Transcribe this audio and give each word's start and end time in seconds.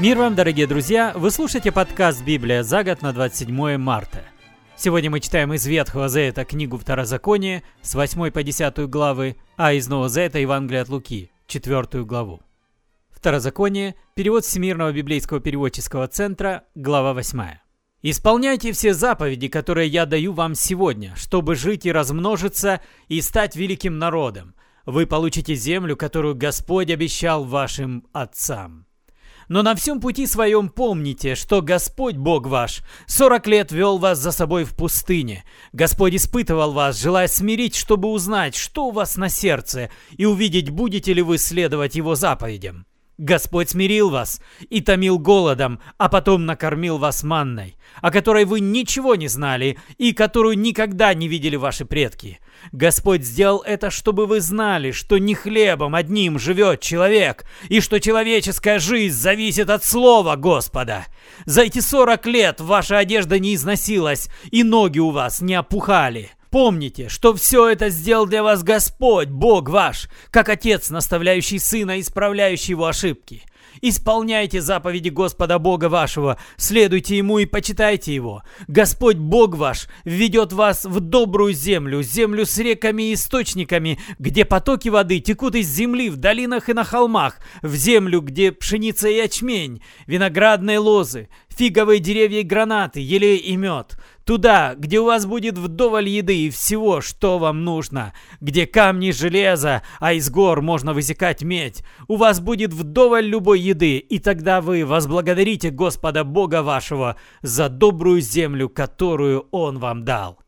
Мир 0.00 0.16
вам, 0.16 0.36
дорогие 0.36 0.68
друзья! 0.68 1.12
Вы 1.16 1.32
слушаете 1.32 1.72
подкаст 1.72 2.22
«Библия 2.22 2.62
за 2.62 2.84
год» 2.84 3.02
на 3.02 3.12
27 3.12 3.78
марта. 3.78 4.22
Сегодня 4.76 5.10
мы 5.10 5.18
читаем 5.18 5.52
из 5.52 5.66
Ветхого 5.66 6.08
Завета 6.08 6.44
книгу 6.44 6.78
Второзакония 6.78 7.64
с 7.82 7.96
8 7.96 8.30
по 8.30 8.44
10 8.44 8.88
главы, 8.88 9.38
а 9.56 9.72
из 9.72 9.88
Нового 9.88 10.08
Завета 10.08 10.38
Евангелие 10.38 10.82
от 10.82 10.88
Луки, 10.88 11.32
4 11.48 12.04
главу. 12.04 12.40
Второзаконие, 13.10 13.96
перевод 14.14 14.44
Всемирного 14.44 14.92
библейского 14.92 15.40
переводческого 15.40 16.06
центра, 16.06 16.62
глава 16.76 17.12
8. 17.12 17.58
«Исполняйте 18.02 18.70
все 18.70 18.94
заповеди, 18.94 19.48
которые 19.48 19.88
я 19.88 20.06
даю 20.06 20.32
вам 20.32 20.54
сегодня, 20.54 21.16
чтобы 21.16 21.56
жить 21.56 21.86
и 21.86 21.90
размножиться 21.92 22.80
и 23.08 23.20
стать 23.20 23.56
великим 23.56 23.98
народом. 23.98 24.54
Вы 24.86 25.08
получите 25.08 25.56
землю, 25.56 25.96
которую 25.96 26.36
Господь 26.36 26.88
обещал 26.88 27.42
вашим 27.42 28.06
отцам». 28.12 28.87
Но 29.48 29.62
на 29.62 29.74
всем 29.74 30.00
пути 30.00 30.26
своем 30.26 30.68
помните, 30.68 31.34
что 31.34 31.62
Господь 31.62 32.16
Бог 32.16 32.46
ваш 32.46 32.82
сорок 33.06 33.46
лет 33.46 33.72
вел 33.72 33.98
вас 33.98 34.18
за 34.18 34.30
собой 34.30 34.64
в 34.64 34.74
пустыне. 34.74 35.44
Господь 35.72 36.14
испытывал 36.14 36.72
вас, 36.72 37.00
желая 37.00 37.28
смирить, 37.28 37.74
чтобы 37.74 38.08
узнать, 38.08 38.54
что 38.54 38.86
у 38.86 38.90
вас 38.90 39.16
на 39.16 39.28
сердце, 39.28 39.90
и 40.16 40.26
увидеть, 40.26 40.70
будете 40.70 41.14
ли 41.14 41.22
вы 41.22 41.38
следовать 41.38 41.94
Его 41.94 42.14
заповедям. 42.14 42.87
Господь 43.18 43.70
смирил 43.70 44.10
вас 44.10 44.40
и 44.70 44.80
томил 44.80 45.18
голодом, 45.18 45.80
а 45.98 46.08
потом 46.08 46.46
накормил 46.46 46.98
вас 46.98 47.24
манной, 47.24 47.76
о 48.00 48.12
которой 48.12 48.44
вы 48.44 48.60
ничего 48.60 49.16
не 49.16 49.26
знали 49.26 49.76
и 49.98 50.12
которую 50.12 50.56
никогда 50.56 51.12
не 51.14 51.26
видели 51.26 51.56
ваши 51.56 51.84
предки. 51.84 52.38
Господь 52.70 53.24
сделал 53.24 53.62
это, 53.66 53.90
чтобы 53.90 54.26
вы 54.26 54.40
знали, 54.40 54.92
что 54.92 55.18
не 55.18 55.34
хлебом 55.34 55.96
одним 55.96 56.38
живет 56.38 56.80
человек, 56.80 57.44
и 57.68 57.80
что 57.80 57.98
человеческая 57.98 58.78
жизнь 58.78 59.16
зависит 59.16 59.68
от 59.68 59.84
слова 59.84 60.36
Господа. 60.36 61.06
За 61.44 61.62
эти 61.62 61.80
сорок 61.80 62.24
лет 62.26 62.60
ваша 62.60 62.98
одежда 62.98 63.40
не 63.40 63.56
износилась, 63.56 64.28
и 64.52 64.62
ноги 64.62 65.00
у 65.00 65.10
вас 65.10 65.40
не 65.40 65.56
опухали. 65.56 66.30
Помните, 66.50 67.08
что 67.08 67.34
все 67.34 67.68
это 67.68 67.90
сделал 67.90 68.26
для 68.26 68.42
вас 68.42 68.62
Господь, 68.62 69.28
Бог 69.28 69.68
ваш, 69.68 70.08
как 70.30 70.48
Отец, 70.48 70.88
наставляющий 70.88 71.58
Сына, 71.58 72.00
исправляющий 72.00 72.70
его 72.70 72.86
ошибки. 72.86 73.42
Исполняйте 73.80 74.60
заповеди 74.60 75.08
Господа 75.08 75.58
Бога 75.58 75.88
вашего, 75.88 76.38
следуйте 76.56 77.16
Ему 77.16 77.38
и 77.38 77.46
почитайте 77.46 78.14
Его. 78.14 78.42
Господь 78.66 79.16
Бог 79.16 79.54
ваш 79.56 79.88
ведет 80.04 80.52
вас 80.52 80.84
в 80.84 81.00
добрую 81.00 81.52
землю, 81.52 82.02
землю 82.02 82.44
с 82.44 82.58
реками 82.58 83.10
и 83.10 83.14
источниками, 83.14 84.00
где 84.18 84.44
потоки 84.44 84.88
воды 84.88 85.20
текут 85.20 85.54
из 85.54 85.68
земли 85.68 86.10
в 86.10 86.16
долинах 86.16 86.68
и 86.68 86.72
на 86.72 86.84
холмах, 86.84 87.38
в 87.62 87.74
землю, 87.74 88.20
где 88.20 88.52
пшеница 88.52 89.08
и 89.08 89.16
ячмень, 89.16 89.82
виноградные 90.06 90.78
лозы, 90.78 91.28
фиговые 91.48 92.00
деревья 92.00 92.40
и 92.40 92.44
гранаты, 92.44 93.00
елей 93.00 93.36
и 93.36 93.56
мед. 93.56 93.96
Туда, 94.28 94.74
где 94.76 95.00
у 95.00 95.06
вас 95.06 95.24
будет 95.24 95.56
вдоволь 95.56 96.10
еды 96.10 96.36
и 96.36 96.50
всего, 96.50 97.00
что 97.00 97.38
вам 97.38 97.64
нужно. 97.64 98.12
Где 98.42 98.66
камни 98.66 99.10
железа, 99.10 99.82
а 100.00 100.12
из 100.12 100.28
гор 100.28 100.60
можно 100.60 100.92
высекать 100.92 101.42
медь. 101.42 101.82
У 102.08 102.16
вас 102.16 102.38
будет 102.38 102.74
вдоволь 102.74 103.24
любой 103.24 103.58
еды, 103.58 103.96
и 103.96 104.18
тогда 104.18 104.60
вы 104.60 104.84
возблагодарите 104.84 105.70
Господа 105.70 106.24
Бога 106.24 106.62
вашего 106.62 107.16
за 107.40 107.70
добрую 107.70 108.20
землю, 108.20 108.68
которую 108.68 109.46
Он 109.50 109.78
вам 109.78 110.04
дал. 110.04 110.38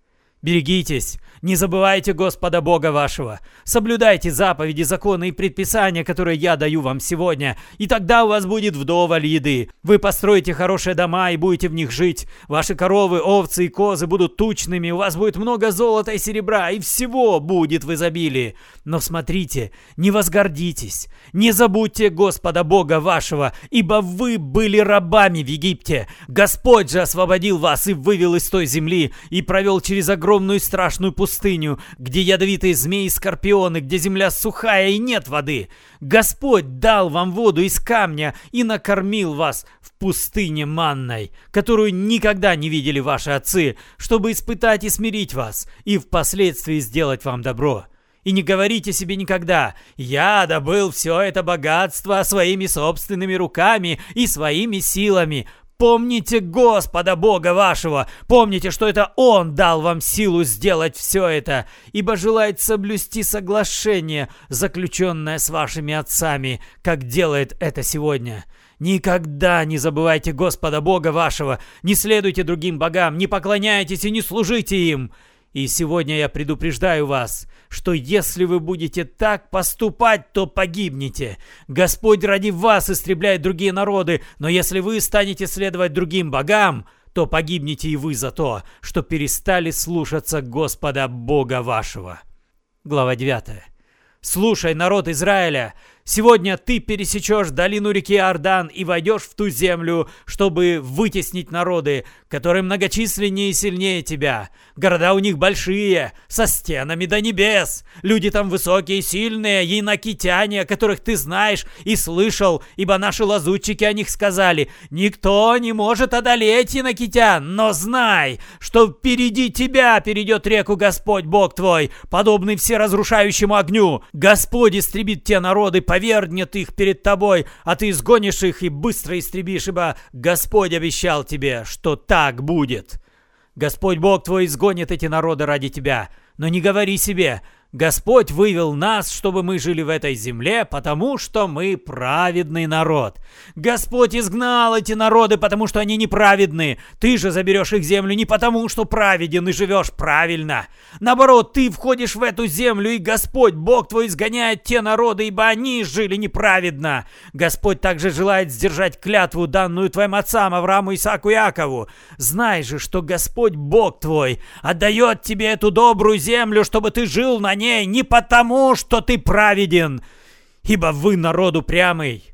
Берегитесь, 0.43 1.19
не 1.43 1.55
забывайте 1.55 2.15
Господа 2.15 2.63
Бога 2.63 2.93
вашего. 2.93 3.41
Соблюдайте 3.65 4.31
заповеди, 4.31 4.83
законы 4.85 5.29
и 5.29 5.33
предписания, 5.33 6.03
которые 6.03 6.39
я 6.39 6.57
даю 6.57 6.81
вам 6.81 6.99
сегодня, 6.99 7.59
и 7.77 7.87
тогда 7.87 8.25
у 8.25 8.29
вас 8.29 8.47
будет 8.47 8.75
вдоволь 8.75 9.27
еды. 9.27 9.69
Вы 9.83 9.99
построите 9.99 10.55
хорошие 10.55 10.95
дома 10.95 11.31
и 11.31 11.37
будете 11.37 11.69
в 11.69 11.75
них 11.75 11.91
жить. 11.91 12.27
Ваши 12.49 12.75
коровы, 12.75 13.21
овцы 13.21 13.67
и 13.67 13.69
козы 13.69 14.07
будут 14.07 14.39
тучными, 14.39 14.91
у 14.91 14.97
вас 14.97 15.15
будет 15.15 15.37
много 15.37 15.73
золота 15.73 16.13
и 16.13 16.19
серебра, 16.19 16.71
и 16.71 16.81
всего 16.81 17.39
будет 17.39 17.85
в 17.85 17.93
изобилии. 17.93 18.55
Но 18.87 18.99
смотрите, 18.99 19.73
не 19.99 20.11
возгордитесь, 20.11 21.09
не 21.35 21.53
забудьте 21.53 22.09
Господа 22.09 22.65
Бога 22.65 22.99
вашего, 22.99 23.53
ибо 23.71 24.01
вы 24.01 24.39
были 24.39 24.79
рабами 24.79 25.43
в 25.43 25.49
Египте. 25.49 26.09
Господь 26.29 26.91
же 26.91 27.03
освободил 27.03 27.59
вас 27.59 27.87
и 27.87 27.93
вывел 27.93 28.37
из 28.37 28.49
той 28.49 28.65
земли, 28.65 29.13
и 29.29 29.43
провел 29.43 29.83
через 29.83 30.09
огромную 30.09 30.30
огромную 30.31 30.61
страшную 30.61 31.13
пустыню, 31.13 31.81
где 31.99 32.23
ядовитые 32.23 32.73
змеи 32.77 33.07
и 33.07 33.11
скорпионы, 33.11 33.81
где 33.81 33.99
земля 33.99 34.31
сухая 34.31 34.91
и 34.91 34.99
нет 34.99 35.27
воды. 35.27 35.69
Господь 36.01 36.79
дал 36.79 37.09
вам 37.09 37.33
воду 37.33 37.63
из 37.63 37.81
камня 37.81 38.37
и 38.53 38.63
накормил 38.63 39.35
вас 39.35 39.67
в 39.81 39.91
пустыне 39.99 40.67
манной, 40.67 41.33
которую 41.51 41.93
никогда 41.93 42.55
не 42.55 42.69
видели 42.69 43.01
ваши 43.01 43.33
отцы, 43.33 43.77
чтобы 43.97 44.31
испытать 44.31 44.85
и 44.85 44.89
смирить 44.89 45.35
вас, 45.35 45.67
и 45.85 45.99
впоследствии 45.99 46.79
сделать 46.79 47.25
вам 47.25 47.43
добро. 47.43 47.87
И 48.23 48.31
не 48.33 48.43
говорите 48.43 48.93
себе 48.93 49.17
никогда 49.17 49.75
«Я 49.97 50.47
добыл 50.47 50.93
все 50.93 51.21
это 51.21 51.43
богатство 51.43 52.23
своими 52.23 52.67
собственными 52.67 53.35
руками 53.35 53.99
и 54.15 54.29
своими 54.29 54.79
силами». 54.79 55.49
Помните 55.81 56.41
Господа 56.41 57.17
Бога 57.17 57.55
вашего, 57.55 58.07
помните, 58.29 58.71
что 58.71 58.87
это 58.87 59.15
Он 59.17 59.55
дал 59.55 59.81
вам 59.81 60.03
силу 60.03 60.45
сделать 60.45 60.95
все 60.95 61.27
это, 61.27 61.67
ибо 61.93 62.17
желает 62.17 62.61
соблюсти 62.61 63.23
соглашение, 63.23 64.29
заключенное 64.51 65.39
с 65.39 65.49
вашими 65.49 65.95
отцами, 65.95 66.61
как 66.83 67.05
делает 67.05 67.57
это 67.61 67.83
сегодня. 67.83 68.45
Никогда 68.79 69.65
не 69.65 69.79
забывайте 69.79 70.33
Господа 70.33 70.83
Бога 70.83 71.13
вашего, 71.13 71.59
не 71.83 71.95
следуйте 71.95 72.43
другим 72.43 72.79
богам, 72.79 73.17
не 73.17 73.27
поклоняйтесь 73.27 74.05
и 74.05 74.11
не 74.11 74.21
служите 74.21 74.77
им. 74.77 75.13
И 75.53 75.67
сегодня 75.67 76.17
я 76.17 76.29
предупреждаю 76.29 77.07
вас, 77.07 77.49
что 77.69 77.93
если 77.93 78.45
вы 78.45 78.61
будете 78.61 79.05
так 79.05 79.51
поступать, 79.51 80.33
то 80.33 80.47
погибнете. 80.47 81.39
Господь 81.67 82.23
ради 82.23 82.51
вас 82.51 82.89
истребляет 82.89 83.43
другие 83.43 83.73
народы, 83.73 84.23
но 84.39 84.49
если 84.49 84.79
вы 84.79 85.01
станете 85.01 85.47
следовать 85.47 85.93
другим 85.93 86.31
богам, 86.31 86.87
то 87.13 87.27
погибнете 87.27 87.89
и 87.89 87.97
вы 87.97 88.15
за 88.15 88.31
то, 88.31 88.63
что 88.81 89.03
перестали 89.03 89.73
слушаться 89.73 90.41
Господа 90.41 91.09
Бога 91.09 91.63
вашего. 91.63 92.21
Глава 92.85 93.17
9. 93.17 93.63
«Слушай, 94.21 94.75
народ 94.75 95.09
Израиля, 95.09 95.75
Сегодня 96.13 96.57
ты 96.57 96.81
пересечешь 96.81 97.51
долину 97.51 97.93
реки 97.93 98.17
Ордан 98.17 98.67
и 98.67 98.83
войдешь 98.83 99.23
в 99.23 99.37
ту 99.37 99.49
землю, 99.49 100.09
чтобы 100.25 100.81
вытеснить 100.83 101.53
народы, 101.53 102.05
которые 102.27 102.65
многочисленнее 102.65 103.51
и 103.51 103.53
сильнее 103.53 104.03
тебя. 104.03 104.51
Города 104.75 105.15
у 105.15 105.21
них 105.21 105.39
большие, 105.39 106.13
со 106.27 106.49
стенами 106.49 107.07
до 107.07 107.21
небес. 107.21 107.85
Люди 108.03 108.29
там 108.31 108.51
высокие 108.51 108.99
и 108.99 109.03
сильные, 109.03 109.65
янакитяне, 109.65 110.63
о 110.63 110.67
которых 110.67 110.99
ты 110.99 111.17
знаешь 111.17 111.65
и 111.85 111.95
слышал, 111.95 112.65
ибо 112.75 112.99
наши 112.99 113.25
лазутчики 113.25 113.85
о 113.85 113.93
них 113.93 114.11
сказали. 114.11 114.69
Никто 114.91 115.57
не 115.59 115.73
может 115.73 116.13
одолеть 116.13 116.75
янакитян, 116.75 117.55
но 117.55 117.73
знай, 117.73 118.41
что 118.59 118.89
впереди 118.89 119.51
тебя 119.51 120.01
перейдет 120.01 120.45
реку 120.49 120.75
Господь 120.75 121.27
Бог 121.27 121.55
твой, 121.55 121.93
подобный 122.11 122.57
всеразрушающему 122.57 123.55
огню. 123.55 124.03
Господь 124.13 124.75
истребит 124.75 125.23
те 125.23 125.39
народы, 125.39 125.83
по 125.83 126.00
повергнет 126.01 126.57
их 126.57 126.75
перед 126.75 127.03
тобой, 127.03 127.45
а 127.63 127.77
ты 127.77 127.91
изгонишь 127.91 128.43
их 128.43 128.63
и 128.63 128.71
быстро 128.71 129.19
истребишь, 129.19 129.69
ибо 129.69 129.97
Господь 130.13 130.73
обещал 130.73 131.25
тебе, 131.25 131.65
что 131.67 131.95
так 131.95 132.43
будет. 132.43 133.03
Господь 133.55 133.99
Бог 133.99 134.25
твой 134.25 134.47
изгонит 134.47 134.91
эти 134.91 135.07
народы 135.07 135.45
ради 135.45 135.69
тебя, 135.69 136.09
но 136.39 136.49
не 136.49 136.63
говори 136.63 136.97
себе, 136.97 137.43
Господь 137.73 138.33
вывел 138.33 138.73
нас, 138.75 139.13
чтобы 139.13 139.45
мы 139.45 139.61
жили 139.61 139.83
в 139.83 139.91
этой 139.91 140.15
земле, 140.15 140.65
потому 140.65 141.19
что 141.19 141.47
мы 141.47 141.77
праведный 141.77 142.67
народ. 142.67 143.21
Господь 143.55 144.17
изгнал 144.17 144.77
эти 144.77 144.95
народы, 144.95 145.39
потому 145.39 145.69
что 145.69 145.79
они 145.79 145.97
неправедны. 145.97 146.79
Ты 146.99 147.17
же 147.17 147.31
заберешь 147.31 147.73
их 147.73 147.85
землю 147.85 148.15
не 148.15 148.25
потому, 148.25 148.69
что 148.69 148.87
праведен 148.87 149.49
и 149.49 149.53
живешь 149.53 149.93
правильно. 149.93 150.67
Наоборот, 150.99 151.53
ты 151.53 151.71
входишь 151.71 152.17
в 152.17 152.25
эту 152.25 152.49
землю, 152.49 152.91
и 152.91 152.99
Господь, 152.99 153.55
Бог 153.55 153.89
твой, 153.89 154.09
изгоняет 154.09 154.65
те 154.65 154.81
народы, 154.81 155.29
ибо 155.29 155.47
они 155.47 155.85
жили 155.85 156.17
неправедно. 156.17 157.07
Господь 157.33 157.81
также 157.81 158.11
желает 158.11 158.51
сдержать 158.51 158.99
клятву, 158.99 159.47
данную 159.47 159.91
твоим 159.91 160.17
отцам 160.17 160.55
Аврааму, 160.55 160.93
Исааку 160.95 161.31
и 161.31 161.35
Якову. 161.35 161.87
Знай 162.17 162.65
же, 162.65 162.81
что 162.81 163.01
Господь, 163.01 163.55
Бог 163.55 164.01
твой, 164.01 164.41
отдает 164.61 165.23
тебе 165.23 165.53
эту 165.53 165.71
добрую 165.71 166.19
землю, 166.19 166.65
чтобы 166.65 166.91
ты 166.91 167.07
жил 167.07 167.39
на 167.39 167.60
ней 167.61 167.87
не 167.87 168.03
потому, 168.03 168.75
что 168.75 169.01
ты 169.01 169.19
праведен, 169.19 170.03
ибо 170.65 170.93
вы 170.93 171.17
народ 171.17 171.57
упрямый. 171.57 172.25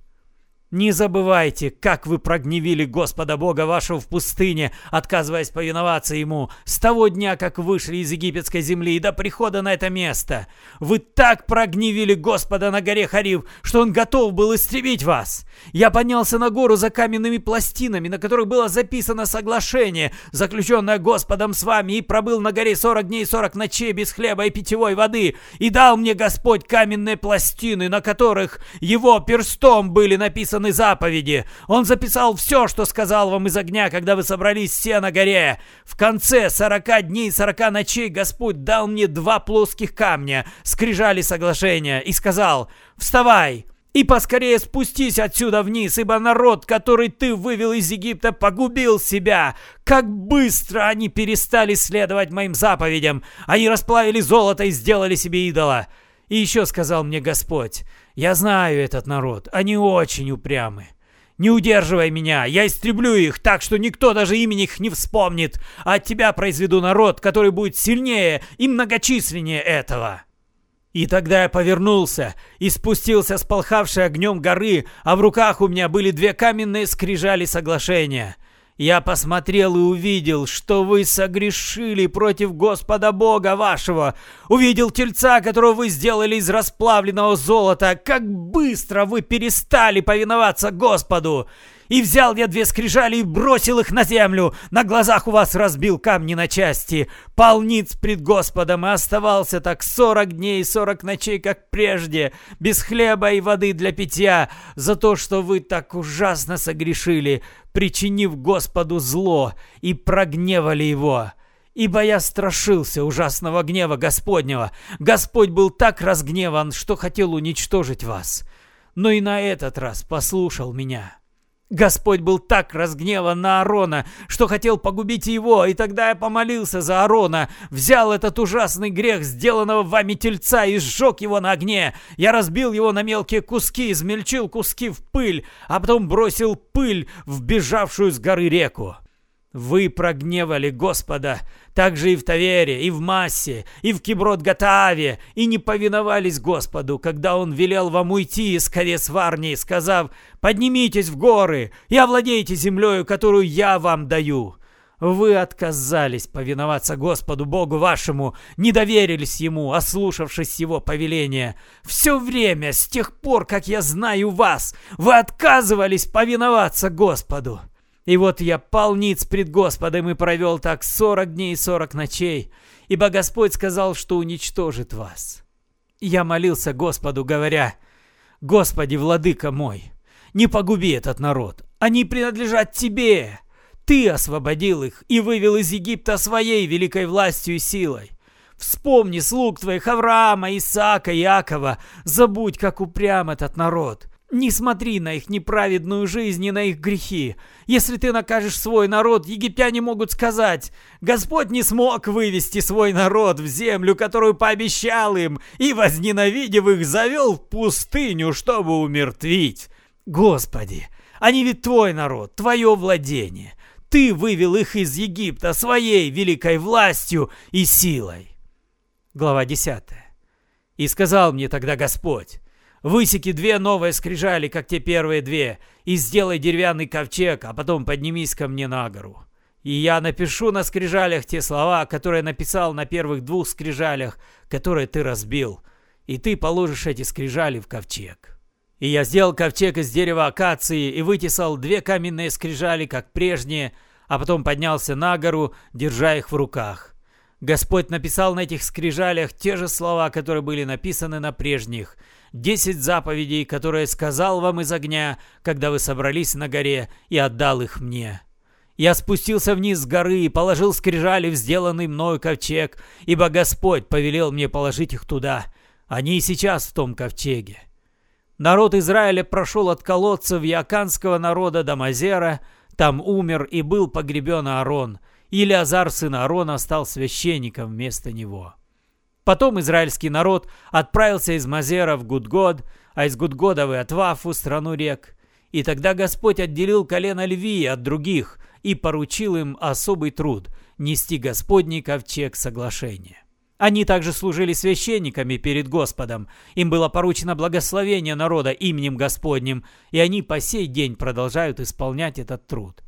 Не 0.77 0.93
забывайте, 0.93 1.71
как 1.71 2.07
вы 2.07 2.19
прогневили 2.19 2.85
Господа 2.85 3.39
Бога 3.39 3.65
вашего 3.65 3.99
в 3.99 4.09
пустыне, 4.09 4.73
отказываясь 4.91 5.49
повиноваться 5.49 6.15
Ему, 6.15 6.51
с 6.67 6.79
того 6.79 7.09
дня, 7.09 7.39
как 7.39 7.57
вышли 7.57 7.97
из 7.97 8.13
египетской 8.13 8.61
земли 8.61 8.95
и 8.95 8.99
до 8.99 9.15
прихода 9.15 9.63
на 9.63 9.73
это 9.73 9.89
место. 9.89 10.49
Вы 10.79 10.99
так 10.99 11.47
прогневили 11.47 12.13
Господа 12.13 12.71
на 12.71 12.83
горе 12.83 13.09
Харив, 13.09 13.45
что 13.63 13.81
Он 13.81 13.91
готов 13.91 14.35
был 14.35 14.55
истребить 14.55 15.03
вас. 15.03 15.47
Я 15.73 15.89
поднялся 15.89 16.39
на 16.39 16.51
гору 16.51 16.77
за 16.77 16.91
каменными 16.91 17.39
пластинами, 17.39 18.09
на 18.09 18.19
которых 18.19 18.47
было 18.47 18.69
записано 18.69 19.25
соглашение, 19.25 20.13
заключенное 20.33 20.99
Господом 20.99 21.55
с 21.55 21.63
вами, 21.63 21.95
и 21.95 22.03
пробыл 22.03 22.43
на 22.43 22.53
горе 22.53 22.77
сорок 22.77 23.07
дней 23.07 23.23
и 23.23 23.25
сорок 23.25 23.55
ночей 23.55 23.93
без 23.93 24.13
хлеба 24.13 24.45
и 24.45 24.51
питьевой 24.51 24.95
воды, 24.95 25.37
и 25.59 25.71
дал 25.71 25.97
мне 25.97 26.13
Господь 26.13 26.69
каменные 26.69 27.17
пластины, 27.17 27.89
на 27.89 28.03
которых 28.03 28.61
Его 28.81 29.21
перстом 29.21 29.95
были 29.95 30.17
написаны 30.17 30.66
написаны 30.67 30.73
заповеди. 30.73 31.45
Он 31.67 31.85
записал 31.85 32.35
все, 32.35 32.69
что 32.69 32.85
сказал 32.85 33.31
вам 33.31 33.47
из 33.47 33.57
огня, 33.57 33.91
когда 33.91 34.17
вы 34.17 34.23
собрались 34.23 34.73
все 34.73 35.01
на 35.01 35.11
горе. 35.11 35.61
В 35.85 35.97
конце 35.97 36.51
сорока 36.51 37.03
дней 37.03 37.29
и 37.29 37.33
сорока 37.33 37.71
ночей 37.71 38.09
Господь 38.09 38.65
дал 38.65 38.87
мне 38.87 39.07
два 39.07 39.39
плоских 39.39 39.95
камня, 39.95 40.47
скрижали 40.63 41.23
соглашения, 41.23 42.01
и 42.01 42.13
сказал, 42.13 42.71
«Вставай!» 42.97 43.67
И 43.95 44.05
поскорее 44.05 44.59
спустись 44.59 45.19
отсюда 45.19 45.63
вниз, 45.63 45.97
ибо 45.97 46.19
народ, 46.19 46.67
который 46.67 47.09
ты 47.09 47.35
вывел 47.35 47.73
из 47.73 47.91
Египта, 47.91 48.31
погубил 48.31 49.01
себя. 49.01 49.57
Как 49.85 50.07
быстро 50.07 50.87
они 50.87 51.09
перестали 51.09 51.73
следовать 51.73 52.31
моим 52.31 52.55
заповедям. 52.55 53.23
Они 53.47 53.71
расплавили 53.71 54.21
золото 54.21 54.65
и 54.65 54.71
сделали 54.71 55.15
себе 55.15 55.49
идола. 55.49 55.87
И 56.29 56.37
еще 56.37 56.67
сказал 56.67 57.05
мне 57.05 57.21
Господь, 57.21 57.85
я 58.15 58.35
знаю 58.35 58.81
этот 58.81 59.07
народ, 59.07 59.49
они 59.53 59.77
очень 59.77 60.31
упрямы. 60.31 60.89
Не 61.39 61.51
удерживай 61.51 62.11
меня, 62.11 62.47
я 62.47 62.67
истреблю 62.67 63.15
их 63.15 63.41
так, 63.41 63.61
что 63.61 63.79
никто 63.79 64.15
даже 64.15 64.39
имени 64.39 64.63
их 64.63 64.81
не 64.81 64.89
вспомнит, 64.89 65.61
а 65.85 65.95
от 65.95 66.05
тебя 66.05 66.33
произведу 66.33 66.81
народ, 66.81 67.21
который 67.21 67.51
будет 67.51 67.77
сильнее 67.77 68.43
и 68.59 68.69
многочисленнее 68.69 69.61
этого». 69.61 70.23
И 70.97 71.07
тогда 71.07 71.43
я 71.43 71.51
повернулся 71.51 72.35
и 72.59 72.71
спустился 72.71 73.37
с 73.37 73.45
полхавшей 73.45 74.07
огнем 74.07 74.41
горы, 74.41 74.87
а 75.05 75.15
в 75.15 75.21
руках 75.21 75.61
у 75.61 75.69
меня 75.69 75.91
были 75.91 76.11
две 76.11 76.33
каменные 76.33 76.87
скрижали 76.87 77.45
соглашения. 77.45 78.37
Я 78.79 79.01
посмотрел 79.01 79.75
и 79.75 79.81
увидел, 79.81 80.47
что 80.47 80.85
вы 80.85 81.07
согрешили 81.07 82.07
против 82.07 82.55
Господа 82.55 83.11
Бога 83.11 83.57
вашего. 83.57 84.15
Увидел 84.51 84.91
тельца, 84.91 85.41
которого 85.41 85.73
вы 85.73 85.89
сделали 85.89 86.37
из 86.37 86.51
расплавленного 86.51 87.37
золота. 87.37 87.99
Как 88.03 88.31
быстро 88.31 89.07
вы 89.07 89.23
перестали 89.23 90.01
повиноваться 90.01 90.71
Господу. 90.73 91.49
И 91.89 92.03
взял 92.03 92.35
я 92.35 92.47
две 92.47 92.65
скрижали 92.65 93.17
и 93.17 93.23
бросил 93.23 93.79
их 93.79 93.91
на 93.93 94.05
землю. 94.05 94.55
На 94.71 94.85
глазах 94.85 95.29
у 95.29 95.31
вас 95.31 95.55
разбил 95.55 95.99
камни 95.99 96.35
на 96.35 96.49
части. 96.49 97.09
Полниц 97.35 97.97
пред 97.97 98.23
Господом 98.23 98.87
и 98.87 98.91
оставался 98.91 99.61
так 99.61 99.83
сорок 99.83 100.33
дней 100.33 100.61
и 100.61 100.65
сорок 100.65 101.03
ночей, 101.03 101.39
как 101.39 101.71
прежде, 101.71 102.33
без 102.59 102.83
хлеба 102.83 103.33
и 103.33 103.41
воды 103.41 103.73
для 103.73 103.93
питья, 103.93 104.51
за 104.75 104.97
то, 104.97 105.17
что 105.17 105.43
вы 105.43 105.61
так 105.61 105.95
ужасно 105.95 106.57
согрешили, 106.57 107.43
причинив 107.73 108.37
Господу 108.37 108.99
зло 108.99 109.55
и 109.81 109.95
прогневали 109.95 110.85
его. 110.85 111.33
Ибо 111.75 112.03
я 112.03 112.21
страшился 112.21 113.05
ужасного 113.05 113.63
гнева 113.63 113.97
Господнего. 113.97 114.73
Господь 114.99 115.51
был 115.51 115.69
так 115.69 116.01
разгневан, 116.01 116.73
что 116.73 116.97
хотел 116.97 117.35
уничтожить 117.35 118.03
вас. 118.03 118.45
Но 118.95 119.11
и 119.11 119.21
на 119.21 119.43
этот 119.43 119.77
раз 119.77 120.03
послушал 120.03 120.73
меня. 120.73 121.19
Господь 121.71 122.21
был 122.21 122.39
так 122.39 122.75
разгневан 122.75 123.41
на 123.41 123.61
Аарона, 123.61 124.07
что 124.29 124.47
хотел 124.47 124.77
погубить 124.77 125.27
его, 125.27 125.65
и 125.65 125.75
тогда 125.75 126.11
я 126.11 126.15
помолился 126.15 126.81
за 126.81 127.03
Аарона, 127.03 127.49
взял 127.71 128.13
этот 128.13 128.39
ужасный 128.39 128.91
грех, 128.91 129.25
сделанного 129.25 129.83
вами 129.83 130.15
тельца, 130.15 130.65
и 130.65 130.79
сжег 130.79 131.21
его 131.21 131.41
на 131.41 131.51
огне. 131.51 131.95
Я 132.17 132.31
разбил 132.31 132.73
его 132.73 132.93
на 132.93 133.03
мелкие 133.03 133.43
куски, 133.43 133.91
измельчил 133.91 134.49
куски 134.49 134.91
в 134.91 135.03
пыль, 135.11 135.45
а 135.67 135.81
потом 135.81 136.07
бросил 136.07 136.55
пыль 136.55 137.09
в 137.25 137.43
бежавшую 137.43 138.13
с 138.13 138.21
горы 138.21 138.49
реку. 138.49 138.97
Вы 139.53 139.89
прогневали 139.89 140.71
Господа, 140.71 141.41
также 141.77 142.15
и 142.15 142.17
в 142.17 142.25
Тавере, 142.25 142.83
и 142.83 142.91
в 142.91 143.01
Массе, 143.01 143.67
и 143.83 143.93
в 143.93 144.01
Киброд-Гатааве, 144.01 145.19
и 145.35 145.45
не 145.45 145.59
повиновались 145.59 146.41
Господу, 146.41 146.99
когда 146.99 147.37
Он 147.37 147.53
велел 147.53 147.91
вам 147.91 148.13
уйти 148.13 148.55
из 148.55 148.71
колес 148.71 149.11
Варнии, 149.11 149.55
сказав, 149.55 150.11
«Поднимитесь 150.41 151.11
в 151.11 151.19
горы 151.19 151.73
и 151.91 151.99
овладейте 151.99 152.55
землею, 152.55 153.05
которую 153.05 153.47
я 153.47 153.79
вам 153.79 154.09
даю». 154.09 154.57
Вы 155.01 155.37
отказались 155.37 156.27
повиноваться 156.27 156.97
Господу 156.97 157.45
Богу 157.45 157.77
вашему, 157.77 158.35
не 158.57 158.73
доверились 158.73 159.43
Ему, 159.43 159.75
ослушавшись 159.75 160.59
Его 160.59 160.81
повеления. 160.81 161.57
Все 161.85 162.19
время, 162.19 162.73
с 162.73 162.87
тех 162.87 163.13
пор, 163.21 163.45
как 163.45 163.69
я 163.69 163.83
знаю 163.83 164.31
вас, 164.31 164.75
вы 164.97 165.19
отказывались 165.19 166.07
повиноваться 166.07 166.89
Господу. 166.89 167.61
И 168.07 168.17
вот 168.17 168.41
я 168.41 168.59
полниц 168.59 169.25
пред 169.25 169.51
Господом 169.51 170.09
и 170.09 170.15
провел 170.15 170.61
так 170.61 170.85
сорок 170.85 171.35
дней 171.35 171.53
и 171.53 171.57
сорок 171.57 171.93
ночей, 171.93 172.53
ибо 172.87 173.11
Господь 173.11 173.53
сказал, 173.53 173.95
что 173.95 174.17
уничтожит 174.17 174.93
вас. 174.93 175.43
Я 175.99 176.23
молился 176.23 176.73
Господу, 176.73 177.25
говоря, 177.25 177.75
«Господи, 178.41 178.95
владыка 178.95 179.51
мой, 179.51 179.93
не 180.35 180.47
погуби 180.47 180.91
этот 180.91 181.19
народ, 181.19 181.65
они 181.81 182.05
принадлежат 182.05 182.73
Тебе. 182.73 183.41
Ты 183.85 184.09
освободил 184.09 184.85
их 184.85 185.03
и 185.09 185.21
вывел 185.21 185.57
из 185.57 185.73
Египта 185.73 186.17
своей 186.17 186.67
великой 186.67 187.07
властью 187.07 187.57
и 187.57 187.59
силой. 187.59 188.13
Вспомни 188.57 189.19
слуг 189.19 189.61
твоих 189.61 189.87
Авраама, 189.89 190.57
Исаака, 190.57 191.15
Иакова, 191.17 191.79
забудь, 192.05 192.57
как 192.57 192.81
упрям 192.81 193.31
этот 193.31 193.57
народ». 193.57 194.07
Не 194.33 194.51
смотри 194.51 194.99
на 194.99 195.15
их 195.15 195.29
неправедную 195.29 196.09
жизнь 196.09 196.45
и 196.45 196.51
на 196.51 196.65
их 196.65 196.81
грехи. 196.81 197.37
Если 197.67 197.97
ты 197.97 198.13
накажешь 198.13 198.59
свой 198.59 198.89
народ, 198.89 199.27
египтяне 199.27 199.81
могут 199.81 200.11
сказать, 200.11 200.73
Господь 201.01 201.51
не 201.51 201.63
смог 201.63 202.09
вывести 202.09 202.59
свой 202.59 202.93
народ 202.93 203.39
в 203.39 203.47
землю, 203.47 203.95
которую 203.95 204.35
пообещал 204.35 205.17
им, 205.17 205.39
и, 205.59 205.73
возненавидев 205.73 206.67
их, 206.67 206.85
завел 206.85 207.35
в 207.35 207.49
пустыню, 207.49 208.33
чтобы 208.33 208.81
умертвить. 208.81 209.69
Господи, 210.07 210.89
они 211.21 211.45
ведь 211.45 211.63
твой 211.63 211.93
народ, 211.93 212.35
твое 212.35 212.75
владение. 212.75 213.55
Ты 213.89 214.13
вывел 214.13 214.57
их 214.57 214.75
из 214.75 214.97
Египта 214.97 215.53
своей 215.53 216.11
великой 216.11 216.59
властью 216.59 217.31
и 217.53 217.65
силой. 217.65 218.37
Глава 219.15 219.45
10. 219.45 219.85
И 220.77 220.89
сказал 220.89 221.33
мне 221.33 221.49
тогда 221.49 221.77
Господь, 221.77 222.41
Высеки 222.87 223.33
две 223.33 223.59
новые 223.59 223.93
скрижали, 223.93 224.47
как 224.47 224.69
те 224.69 224.79
первые 224.79 225.21
две, 225.21 225.59
и 225.85 225.97
сделай 225.97 226.39
деревянный 226.39 226.87
ковчег, 226.87 227.45
а 227.45 227.53
потом 227.53 227.85
поднимись 227.85 228.37
ко 228.37 228.47
мне 228.47 228.69
на 228.69 228.89
гору. 228.89 229.25
И 229.65 229.73
я 229.73 230.01
напишу 230.01 230.53
на 230.53 230.63
скрижалях 230.63 231.27
те 231.27 231.43
слова, 231.43 231.85
которые 231.87 232.23
написал 232.23 232.75
на 232.75 232.87
первых 232.87 233.25
двух 233.25 233.49
скрижалях, 233.49 234.21
которые 234.49 234.87
ты 234.87 235.03
разбил, 235.03 235.63
и 236.07 236.17
ты 236.17 236.37
положишь 236.37 236.87
эти 236.87 237.03
скрижали 237.03 237.59
в 237.59 237.67
ковчег. 237.67 238.39
И 238.79 238.87
я 238.87 239.03
сделал 239.03 239.35
ковчег 239.35 239.79
из 239.79 239.91
дерева 239.91 240.27
акации 240.27 240.93
и 240.93 241.03
вытесал 241.03 241.57
две 241.57 241.81
каменные 241.81 242.31
скрижали, 242.31 242.87
как 242.87 243.11
прежние, 243.11 243.73
а 244.07 244.17
потом 244.17 244.45
поднялся 244.45 244.95
на 244.95 245.19
гору, 245.19 245.57
держа 245.73 246.15
их 246.15 246.31
в 246.31 246.37
руках. 246.37 246.95
Господь 247.41 247.91
написал 247.91 248.37
на 248.37 248.45
этих 248.45 248.63
скрижалях 248.63 249.33
те 249.33 249.57
же 249.57 249.67
слова, 249.67 250.09
которые 250.11 250.43
были 250.43 250.63
написаны 250.63 251.19
на 251.19 251.33
прежних– 251.33 251.97
десять 252.33 252.83
заповедей, 252.83 253.45
которые 253.45 253.87
сказал 253.87 254.41
вам 254.41 254.61
из 254.61 254.73
огня, 254.73 255.19
когда 255.43 255.71
вы 255.71 255.79
собрались 255.79 256.35
на 256.35 256.49
горе, 256.49 256.89
и 257.09 257.19
отдал 257.19 257.61
их 257.61 257.81
мне. 257.81 258.23
Я 258.77 258.95
спустился 258.95 259.55
вниз 259.55 259.79
с 259.79 259.87
горы 259.87 260.21
и 260.21 260.29
положил 260.29 260.75
скрижали 260.75 261.31
в 261.31 261.35
сделанный 261.35 261.87
мною 261.87 262.21
ковчег, 262.21 262.79
ибо 263.07 263.29
Господь 263.31 263.89
повелел 263.89 264.33
мне 264.33 264.49
положить 264.49 264.93
их 264.93 265.07
туда. 265.07 265.47
Они 265.87 266.19
и 266.19 266.21
сейчас 266.21 266.67
в 266.67 266.75
том 266.75 266.95
ковчеге. 266.95 267.63
Народ 268.39 268.75
Израиля 268.75 269.25
прошел 269.25 269.71
от 269.71 269.83
колодцев 269.83 270.43
яканского 270.43 271.17
народа 271.17 271.63
до 271.63 271.75
Мазера, 271.75 272.41
там 272.77 273.01
умер 273.01 273.45
и 273.45 273.63
был 273.63 273.89
погребен 273.89 274.47
Аарон, 274.47 274.99
и 275.31 275.43
Илиазар, 275.43 275.91
сын 275.91 276.15
Аарона, 276.15 276.59
стал 276.59 276.85
священником 276.85 277.71
вместо 277.71 278.13
него. 278.13 278.55
Потом 279.27 279.59
израильский 279.59 280.09
народ 280.09 280.49
отправился 280.71 281.33
из 281.33 281.49
Мазера 281.49 281.97
в 281.97 282.05
Гудгод, 282.05 282.65
а 282.95 283.07
из 283.07 283.17
Гудгода 283.17 283.67
в 283.67 283.73
Атвафу, 283.73 284.33
страну 284.33 284.75
рек. 284.75 285.17
И 285.51 285.65
тогда 285.65 285.95
Господь 285.95 286.39
отделил 286.39 286.85
колено 286.85 287.27
Львии 287.27 287.65
от 287.65 287.83
других 287.83 288.39
и 288.63 288.77
поручил 288.77 289.35
им 289.35 289.59
особый 289.61 290.13
труд– 290.13 290.51
нести 290.79 291.19
Господний 291.19 291.83
ковчег 291.83 292.37
соглашения. 292.37 293.25
Они 293.59 293.85
также 293.85 294.13
служили 294.13 294.53
священниками 294.53 295.39
перед 295.39 295.67
Господом. 295.67 296.29
Им 296.55 296.71
было 296.71 296.89
поручено 296.89 297.35
благословение 297.35 298.15
народа 298.15 298.53
именем 298.53 298.97
Господним, 298.97 299.65
и 299.91 299.99
они 299.99 300.23
по 300.23 300.39
сей 300.39 300.69
день 300.69 300.95
продолжают 300.95 301.59
исполнять 301.59 302.21
этот 302.21 302.47
труд. 302.47 302.86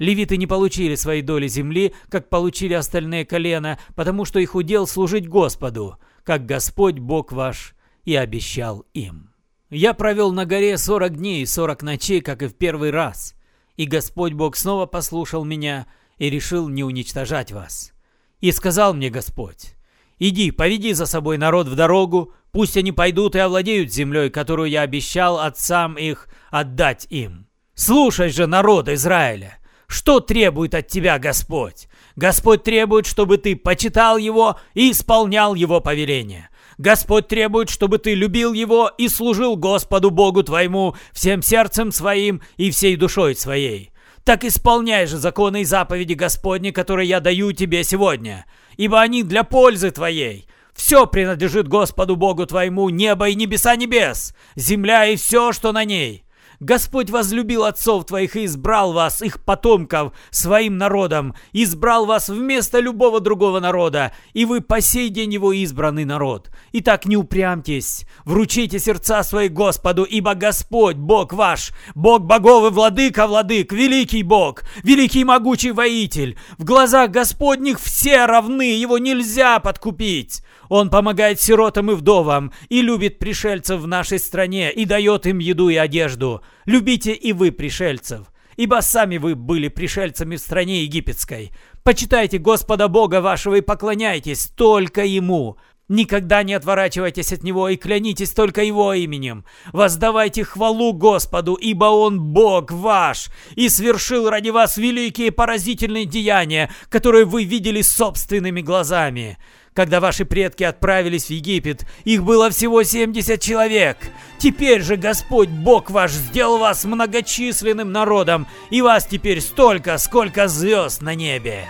Левиты 0.00 0.38
не 0.38 0.46
получили 0.46 0.94
своей 0.94 1.20
доли 1.20 1.46
земли, 1.46 1.92
как 2.08 2.30
получили 2.30 2.72
остальные 2.72 3.26
колена, 3.26 3.78
потому 3.94 4.24
что 4.24 4.38
их 4.40 4.54
удел 4.54 4.86
служить 4.86 5.28
Господу, 5.28 5.98
как 6.24 6.46
Господь 6.46 6.98
Бог 6.98 7.32
ваш 7.32 7.74
и 8.04 8.16
обещал 8.16 8.86
им. 8.94 9.34
Я 9.68 9.92
провел 9.92 10.32
на 10.32 10.46
горе 10.46 10.78
сорок 10.78 11.18
дней 11.18 11.42
и 11.42 11.46
сорок 11.46 11.82
ночей, 11.82 12.22
как 12.22 12.42
и 12.42 12.48
в 12.48 12.54
первый 12.54 12.90
раз, 12.90 13.34
и 13.76 13.84
Господь 13.84 14.32
Бог 14.32 14.56
снова 14.56 14.86
послушал 14.86 15.44
меня 15.44 15.86
и 16.16 16.30
решил 16.30 16.70
не 16.70 16.82
уничтожать 16.82 17.52
вас. 17.52 17.92
И 18.40 18.52
сказал 18.52 18.94
мне 18.94 19.10
Господь, 19.10 19.74
Иди, 20.18 20.50
поведи 20.50 20.94
за 20.94 21.04
собой 21.04 21.36
народ 21.36 21.68
в 21.68 21.74
дорогу, 21.74 22.32
пусть 22.52 22.78
они 22.78 22.92
пойдут 22.92 23.36
и 23.36 23.38
овладеют 23.38 23.92
землей, 23.92 24.30
которую 24.30 24.70
я 24.70 24.80
обещал 24.80 25.38
отцам 25.38 25.98
их 25.98 26.26
отдать 26.50 27.06
им. 27.10 27.48
Слушай 27.74 28.30
же, 28.30 28.46
народ 28.46 28.88
Израиля, 28.88 29.59
что 29.90 30.20
требует 30.20 30.74
от 30.74 30.88
тебя 30.88 31.18
Господь? 31.18 31.88
Господь 32.16 32.62
требует, 32.62 33.06
чтобы 33.06 33.38
ты 33.38 33.56
почитал 33.56 34.16
Его 34.16 34.58
и 34.74 34.90
исполнял 34.90 35.54
Его 35.54 35.80
повеления. 35.80 36.50
Господь 36.78 37.28
требует, 37.28 37.68
чтобы 37.68 37.98
ты 37.98 38.14
любил 38.14 38.52
Его 38.52 38.90
и 38.96 39.08
служил 39.08 39.56
Господу 39.56 40.10
Богу 40.10 40.42
твоему 40.42 40.94
всем 41.12 41.42
сердцем 41.42 41.92
своим 41.92 42.40
и 42.56 42.70
всей 42.70 42.96
душой 42.96 43.34
своей. 43.34 43.90
Так 44.24 44.44
исполняй 44.44 45.06
же 45.06 45.18
законы 45.18 45.62
и 45.62 45.64
заповеди 45.64 46.14
Господни, 46.14 46.70
которые 46.70 47.08
я 47.08 47.20
даю 47.20 47.52
тебе 47.52 47.84
сегодня 47.84 48.46
ибо 48.80 48.98
они 48.98 49.22
для 49.22 49.44
пользы 49.44 49.90
твоей. 49.90 50.46
Все 50.74 51.06
принадлежит 51.06 51.68
Господу 51.68 52.16
Богу 52.16 52.46
твоему, 52.46 52.88
небо 52.88 53.28
и 53.28 53.34
небеса 53.34 53.76
небес, 53.76 54.34
земля 54.56 55.04
и 55.04 55.16
все, 55.16 55.52
что 55.52 55.72
на 55.72 55.84
ней. 55.84 56.24
Господь 56.60 57.08
возлюбил 57.08 57.64
отцов 57.64 58.04
твоих 58.04 58.36
и 58.36 58.44
избрал 58.44 58.92
вас, 58.92 59.22
их 59.22 59.42
потомков, 59.42 60.12
своим 60.30 60.76
народом, 60.76 61.34
избрал 61.54 62.04
вас 62.04 62.28
вместо 62.28 62.80
любого 62.80 63.20
другого 63.20 63.60
народа, 63.60 64.12
и 64.34 64.44
вы 64.44 64.60
по 64.60 64.82
сей 64.82 65.08
день 65.08 65.32
его 65.32 65.54
избранный 65.54 66.04
народ. 66.04 66.50
Итак, 66.72 67.06
не 67.06 67.16
упрямьтесь, 67.16 68.04
вручите 68.26 68.78
сердца 68.78 69.22
свои 69.22 69.48
Господу, 69.48 70.04
ибо 70.04 70.34
Господь, 70.34 70.96
Бог 70.96 71.32
ваш, 71.32 71.72
Бог 71.94 72.24
богов 72.24 72.70
и 72.70 72.74
владыка 72.74 73.26
владык, 73.26 73.72
великий 73.72 74.22
Бог, 74.22 74.62
великий 74.82 75.24
могучий 75.24 75.70
воитель. 75.70 76.36
В 76.58 76.64
глазах 76.64 77.10
Господних 77.10 77.80
все 77.80 78.26
равны, 78.26 78.74
его 78.74 78.98
нельзя 78.98 79.60
подкупить. 79.60 80.42
Он 80.70 80.88
помогает 80.88 81.40
сиротам 81.40 81.90
и 81.90 81.94
вдовам, 81.94 82.52
и 82.68 82.80
любит 82.80 83.18
пришельцев 83.18 83.80
в 83.80 83.88
нашей 83.88 84.20
стране, 84.20 84.72
и 84.72 84.84
дает 84.84 85.26
им 85.26 85.40
еду 85.40 85.68
и 85.68 85.74
одежду. 85.74 86.42
Любите 86.64 87.12
и 87.12 87.32
вы 87.32 87.50
пришельцев, 87.50 88.28
ибо 88.56 88.80
сами 88.80 89.18
вы 89.18 89.34
были 89.34 89.66
пришельцами 89.66 90.36
в 90.36 90.40
стране 90.40 90.84
египетской. 90.84 91.50
Почитайте 91.82 92.38
Господа 92.38 92.86
Бога 92.86 93.20
вашего 93.20 93.56
и 93.56 93.62
поклоняйтесь 93.62 94.46
только 94.46 95.04
Ему. 95.04 95.56
Никогда 95.88 96.44
не 96.44 96.54
отворачивайтесь 96.54 97.32
от 97.32 97.42
Него 97.42 97.68
и 97.68 97.76
клянитесь 97.76 98.30
только 98.30 98.62
Его 98.62 98.94
именем. 98.94 99.44
Воздавайте 99.72 100.44
хвалу 100.44 100.92
Господу, 100.92 101.54
ибо 101.54 101.86
Он 101.86 102.20
Бог 102.20 102.70
ваш, 102.70 103.26
и 103.56 103.68
свершил 103.68 104.30
ради 104.30 104.50
вас 104.50 104.76
великие 104.76 105.32
поразительные 105.32 106.04
деяния, 106.04 106.70
которые 106.90 107.24
вы 107.24 107.42
видели 107.42 107.82
собственными 107.82 108.60
глазами. 108.60 109.36
Когда 109.74 110.00
ваши 110.00 110.24
предки 110.24 110.64
отправились 110.64 111.26
в 111.26 111.30
Египет, 111.30 111.86
их 112.04 112.24
было 112.24 112.50
всего 112.50 112.82
70 112.82 113.40
человек. 113.40 113.96
Теперь 114.38 114.82
же 114.82 114.96
Господь 114.96 115.48
Бог 115.48 115.90
ваш 115.90 116.10
сделал 116.10 116.58
вас 116.58 116.84
многочисленным 116.84 117.92
народом, 117.92 118.48
и 118.70 118.82
вас 118.82 119.06
теперь 119.06 119.40
столько, 119.40 119.96
сколько 119.98 120.48
звезд 120.48 121.02
на 121.02 121.14
небе. 121.14 121.66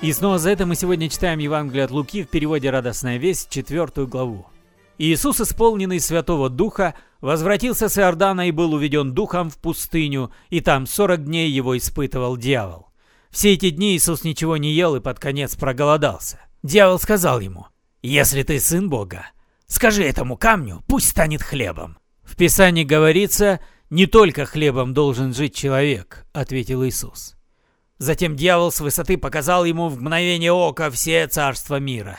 И 0.00 0.12
снова 0.12 0.38
за 0.38 0.50
это 0.50 0.66
мы 0.66 0.74
сегодня 0.74 1.08
читаем 1.08 1.38
Евангелие 1.38 1.84
от 1.84 1.90
Луки 1.90 2.22
в 2.22 2.28
переводе 2.28 2.70
«Радостная 2.70 3.16
весть», 3.16 3.50
четвертую 3.50 4.06
главу. 4.06 4.46
Иисус, 4.96 5.40
исполненный 5.40 6.00
Святого 6.00 6.48
Духа, 6.48 6.94
возвратился 7.20 7.88
с 7.88 7.98
Иордана 7.98 8.48
и 8.48 8.52
был 8.52 8.74
уведен 8.74 9.12
Духом 9.12 9.50
в 9.50 9.58
пустыню, 9.58 10.32
и 10.50 10.60
там 10.60 10.86
сорок 10.86 11.24
дней 11.24 11.50
его 11.50 11.76
испытывал 11.76 12.36
дьявол. 12.36 12.87
Все 13.30 13.54
эти 13.54 13.70
дни 13.70 13.94
Иисус 13.94 14.24
ничего 14.24 14.56
не 14.56 14.72
ел 14.72 14.96
и 14.96 15.00
под 15.00 15.18
конец 15.18 15.56
проголодался. 15.56 16.40
Дьявол 16.62 16.98
сказал 16.98 17.40
ему, 17.40 17.66
«Если 18.02 18.42
ты 18.42 18.58
сын 18.58 18.88
Бога, 18.88 19.26
скажи 19.66 20.04
этому 20.04 20.36
камню, 20.36 20.82
пусть 20.88 21.10
станет 21.10 21.42
хлебом». 21.42 21.98
В 22.22 22.36
Писании 22.36 22.84
говорится, 22.84 23.60
«Не 23.90 24.06
только 24.06 24.44
хлебом 24.44 24.92
должен 24.92 25.32
жить 25.32 25.54
человек»,— 25.54 26.26
ответил 26.32 26.84
Иисус. 26.84 27.36
Затем 27.98 28.36
дьявол 28.36 28.70
с 28.70 28.80
высоты 28.80 29.16
показал 29.16 29.64
ему 29.64 29.88
в 29.88 30.00
мгновение 30.00 30.52
ока 30.52 30.90
все 30.90 31.26
царства 31.26 31.76
мира. 31.76 32.18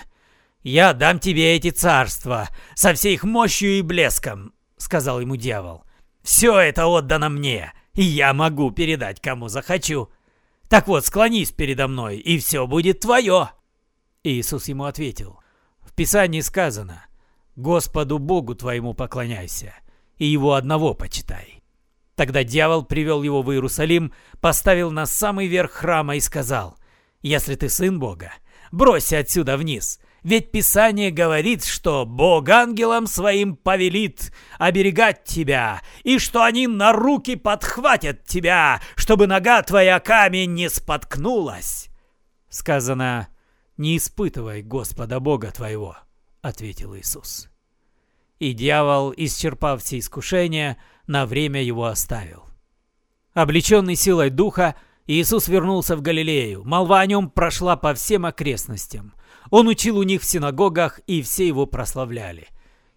«Я 0.61 0.93
дам 0.93 1.19
тебе 1.19 1.55
эти 1.55 1.69
царства 1.69 2.49
со 2.75 2.93
всей 2.93 3.13
их 3.13 3.23
мощью 3.23 3.77
и 3.77 3.81
блеском»,— 3.81 4.53
сказал 4.77 5.21
ему 5.21 5.35
дьявол. 5.37 5.83
«Все 6.21 6.59
это 6.59 6.87
отдано 6.87 7.29
мне, 7.29 7.71
и 7.93 8.03
я 8.03 8.33
могу 8.33 8.71
передать 8.71 9.21
кому 9.21 9.47
захочу». 9.47 10.09
Так 10.69 10.87
вот, 10.87 11.05
склонись 11.05 11.51
передо 11.51 11.87
мной, 11.87 12.17
и 12.17 12.37
все 12.37 12.67
будет 12.67 12.99
твое. 12.99 13.49
Иисус 14.23 14.67
ему 14.67 14.85
ответил, 14.85 15.39
в 15.81 15.93
Писании 15.93 16.41
сказано, 16.41 17.05
Господу 17.55 18.19
Богу 18.19 18.53
твоему 18.53 18.93
поклоняйся, 18.93 19.73
и 20.17 20.25
Его 20.25 20.53
одного 20.53 20.93
почитай. 20.93 21.63
Тогда 22.15 22.43
дьявол 22.43 22.83
привел 22.83 23.23
его 23.23 23.41
в 23.41 23.51
Иерусалим, 23.51 24.13
поставил 24.41 24.91
на 24.91 25.05
самый 25.05 25.47
верх 25.47 25.71
храма 25.71 26.17
и 26.17 26.19
сказал, 26.19 26.77
«Если 27.21 27.55
ты 27.55 27.69
сын 27.69 27.97
Бога, 27.97 28.33
бросься 28.71 29.19
отсюда 29.19 29.55
вниз, 29.55 29.99
ведь 30.23 30.51
Писание 30.51 31.11
говорит, 31.11 31.63
что 31.63 32.05
Бог 32.05 32.49
ангелам 32.49 33.07
своим 33.07 33.55
повелит 33.55 34.33
оберегать 34.57 35.23
тебя, 35.23 35.81
и 36.03 36.19
что 36.19 36.43
они 36.43 36.67
на 36.67 36.91
руки 36.91 37.35
подхватят 37.35 38.25
тебя, 38.25 38.81
чтобы 38.95 39.27
нога 39.27 39.61
твоя 39.63 39.99
камень 39.99 40.53
не 40.53 40.69
споткнулась. 40.69 41.89
Сказано, 42.49 43.29
не 43.77 43.97
испытывай 43.97 44.61
Господа 44.61 45.19
Бога 45.19 45.51
твоего, 45.51 45.95
ответил 46.41 46.95
Иисус. 46.95 47.49
И 48.39 48.53
дьявол, 48.53 49.13
исчерпав 49.15 49.81
все 49.81 49.99
искушения, 49.99 50.77
на 51.07 51.25
время 51.25 51.61
его 51.61 51.85
оставил. 51.85 52.45
Облеченный 53.33 53.95
силой 53.95 54.29
духа, 54.29 54.75
Иисус 55.07 55.47
вернулся 55.47 55.95
в 55.95 56.01
Галилею. 56.01 56.63
Молва 56.63 56.99
о 56.99 57.05
нем 57.05 57.29
прошла 57.29 57.75
по 57.75 57.93
всем 57.93 58.25
окрестностям. 58.25 59.13
Он 59.49 59.67
учил 59.67 59.97
у 59.97 60.03
них 60.03 60.21
в 60.21 60.25
синагогах, 60.25 60.99
и 61.07 61.21
все 61.21 61.47
его 61.47 61.65
прославляли. 61.65 62.47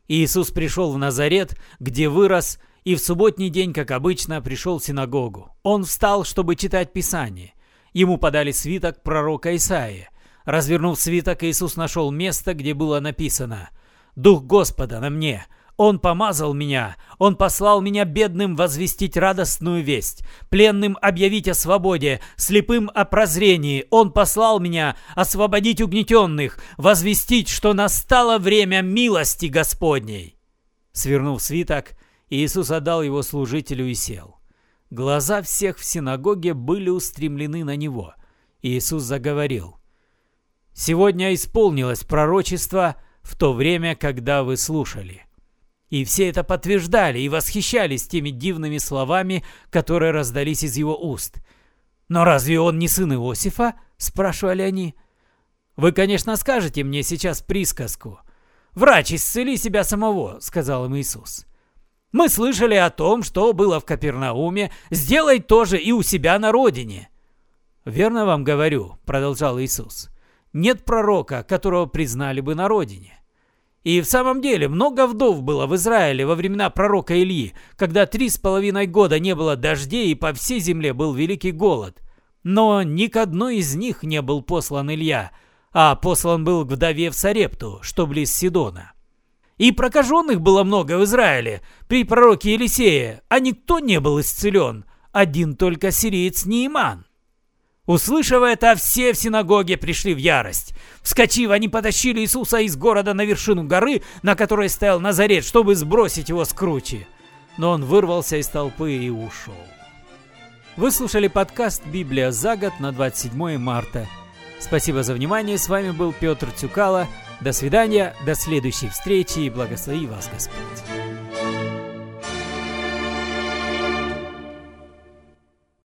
Иисус 0.09 0.50
пришел 0.50 0.92
в 0.92 0.99
Назарет, 0.99 1.56
где 1.80 2.09
вырос, 2.09 2.59
и 2.85 2.94
в 2.94 3.00
субботний 3.00 3.49
день, 3.49 3.73
как 3.73 3.90
обычно, 3.90 4.42
пришел 4.42 4.78
в 4.78 4.85
синагогу. 4.85 5.54
Он 5.62 5.85
встал, 5.85 6.25
чтобы 6.25 6.56
читать 6.56 6.92
Писание. 6.92 7.54
Ему 7.92 8.18
подали 8.18 8.50
свиток 8.50 9.02
пророка 9.02 9.54
Исаия. 9.56 10.11
Развернув 10.44 10.99
свиток, 10.99 11.44
Иисус 11.44 11.76
нашел 11.76 12.11
место, 12.11 12.54
где 12.54 12.75
было 12.75 12.99
написано 13.00 13.71
«Дух 14.16 14.42
Господа 14.42 14.99
на 15.00 15.09
мне, 15.09 15.47
он 15.76 15.99
помазал 15.99 16.52
меня, 16.55 16.97
Он 17.19 17.37
послал 17.37 17.81
меня 17.81 18.05
бедным 18.05 18.57
возвестить 18.57 19.17
радостную 19.17 19.83
весть, 19.83 20.23
пленным 20.50 20.99
объявить 21.00 21.49
о 21.49 21.55
свободе, 21.55 22.21
слепым 22.37 22.91
о 22.95 23.05
прозрении. 23.05 23.87
Он 23.91 24.12
послал 24.12 24.61
меня 24.61 24.97
освободить 25.14 25.81
угнетенных, 25.81 26.59
возвестить, 26.76 27.49
что 27.49 27.75
настало 27.75 28.38
время 28.38 28.83
милости 28.83 29.47
Господней». 29.47 30.37
Свернув 30.93 31.41
свиток, 31.41 31.93
Иисус 32.29 32.71
отдал 32.71 33.02
его 33.02 33.23
служителю 33.23 33.87
и 33.87 33.95
сел. 33.95 34.37
Глаза 34.91 35.41
всех 35.41 35.79
в 35.79 35.85
синагоге 35.85 36.55
были 36.55 36.91
устремлены 36.91 37.64
на 37.64 37.76
него. 37.76 38.14
Иисус 38.61 39.02
заговорил. 39.05 39.76
«Сегодня 40.75 41.33
исполнилось 41.33 42.05
пророчество 42.05 42.97
в 43.23 43.37
то 43.37 43.55
время, 43.55 43.97
когда 43.97 44.43
вы 44.43 44.57
слушали». 44.57 45.26
И 45.92 46.04
все 46.04 46.30
это 46.30 46.42
подтверждали 46.42 47.18
и 47.18 47.28
восхищались 47.28 48.08
теми 48.08 48.30
дивными 48.30 48.78
словами, 48.78 49.44
которые 49.68 50.12
раздались 50.12 50.64
из 50.64 50.75
его 50.75 50.96
уст. 50.96 51.42
«Но 52.08 52.25
разве 52.25 52.58
он 52.58 52.78
не 52.78 52.88
сын 52.88 53.12
Иосифа?»– 53.12 53.75
спрашивали 53.99 54.62
они. 54.62 54.94
«Вы, 55.76 55.92
конечно, 55.92 56.34
скажете 56.37 56.82
мне 56.82 57.02
сейчас 57.02 57.42
присказку. 57.42 58.20
Врач, 58.72 59.12
исцели 59.12 59.58
себя 59.58 59.84
самого»,– 59.84 60.38
сказал 60.40 60.87
им 60.87 60.96
Иисус. 60.96 61.44
«Мы 62.11 62.30
слышали 62.30 62.76
о 62.76 62.88
том, 62.88 63.22
что 63.22 63.52
было 63.52 63.78
в 63.78 63.84
Капернауме, 63.84 64.72
сделай 64.90 65.40
то 65.40 65.66
же 65.66 65.76
и 65.76 65.92
у 65.92 66.00
себя 66.00 66.38
на 66.38 66.52
родине». 66.52 67.11
«Верно 67.84 68.25
вам 68.25 68.44
говорю»,— 68.44 68.96
продолжал 69.04 69.61
Иисус,— 69.61 70.08
«нет 70.54 70.87
пророка, 70.87 71.42
которого 71.42 71.84
признали 71.84 72.40
бы 72.40 72.54
на 72.54 72.66
родине». 72.66 73.22
И 73.84 74.00
в 74.00 74.04
самом 74.04 74.40
деле 74.40 74.68
много 74.68 75.06
вдов 75.06 75.42
было 75.42 75.66
в 75.66 75.74
Израиле 75.74 76.24
во 76.24 76.36
времена 76.36 76.70
пророка 76.70 77.20
Ильи, 77.20 77.52
когда 77.76 78.06
три 78.06 78.28
с 78.28 78.38
половиной 78.38 78.86
года 78.86 79.18
не 79.18 79.34
было 79.34 79.56
дождей 79.56 80.12
и 80.12 80.14
по 80.14 80.32
всей 80.32 80.60
земле 80.60 80.92
был 80.92 81.12
великий 81.14 81.50
голод. 81.50 82.00
Но 82.44 82.82
ни 82.82 83.06
к 83.08 83.16
одной 83.16 83.56
из 83.56 83.74
них 83.74 84.02
не 84.04 84.22
был 84.22 84.42
послан 84.42 84.92
Илья, 84.92 85.32
а 85.72 85.96
послан 85.96 86.44
был 86.44 86.64
к 86.64 86.70
вдове 86.70 87.10
в 87.10 87.14
Сарепту, 87.14 87.80
что 87.82 88.06
близ 88.06 88.32
Сидона. 88.32 88.92
И 89.58 89.72
прокаженных 89.72 90.40
было 90.40 90.64
много 90.64 90.96
в 90.98 91.04
Израиле 91.04 91.62
при 91.88 92.04
пророке 92.04 92.54
Елисее, 92.54 93.22
а 93.28 93.40
никто 93.40 93.80
не 93.80 94.00
был 94.00 94.20
исцелен, 94.20 94.84
один 95.12 95.56
только 95.56 95.90
сириец 95.90 96.46
Неиман. 96.46 97.04
Услышав 97.86 98.42
это, 98.44 98.76
все 98.76 99.12
в 99.12 99.18
синагоге 99.18 99.76
пришли 99.76 100.14
в 100.14 100.18
ярость. 100.18 100.74
Вскочив, 101.02 101.50
они 101.50 101.68
потащили 101.68 102.20
Иисуса 102.20 102.58
из 102.58 102.76
города 102.76 103.12
на 103.12 103.24
вершину 103.24 103.64
горы, 103.64 104.02
на 104.22 104.36
которой 104.36 104.68
стоял 104.68 105.00
Назарет, 105.00 105.44
чтобы 105.44 105.74
сбросить 105.74 106.28
его 106.28 106.44
с 106.44 106.52
кручи. 106.52 107.08
Но 107.58 107.70
он 107.70 107.84
вырвался 107.84 108.36
из 108.36 108.46
толпы 108.46 108.92
и 108.92 109.10
ушел. 109.10 109.54
Вы 110.76 110.90
слушали 110.92 111.26
подкаст 111.26 111.84
«Библия 111.84 112.30
за 112.30 112.56
год» 112.56 112.72
на 112.78 112.92
27 112.92 113.58
марта. 113.58 114.06
Спасибо 114.60 115.02
за 115.02 115.12
внимание. 115.12 115.58
С 115.58 115.68
вами 115.68 115.90
был 115.90 116.14
Петр 116.18 116.52
Тюкало. 116.52 117.08
До 117.40 117.52
свидания, 117.52 118.14
до 118.24 118.36
следующей 118.36 118.88
встречи 118.88 119.40
и 119.40 119.50
благослови 119.50 120.06
вас 120.06 120.30
Господь. 120.32 121.12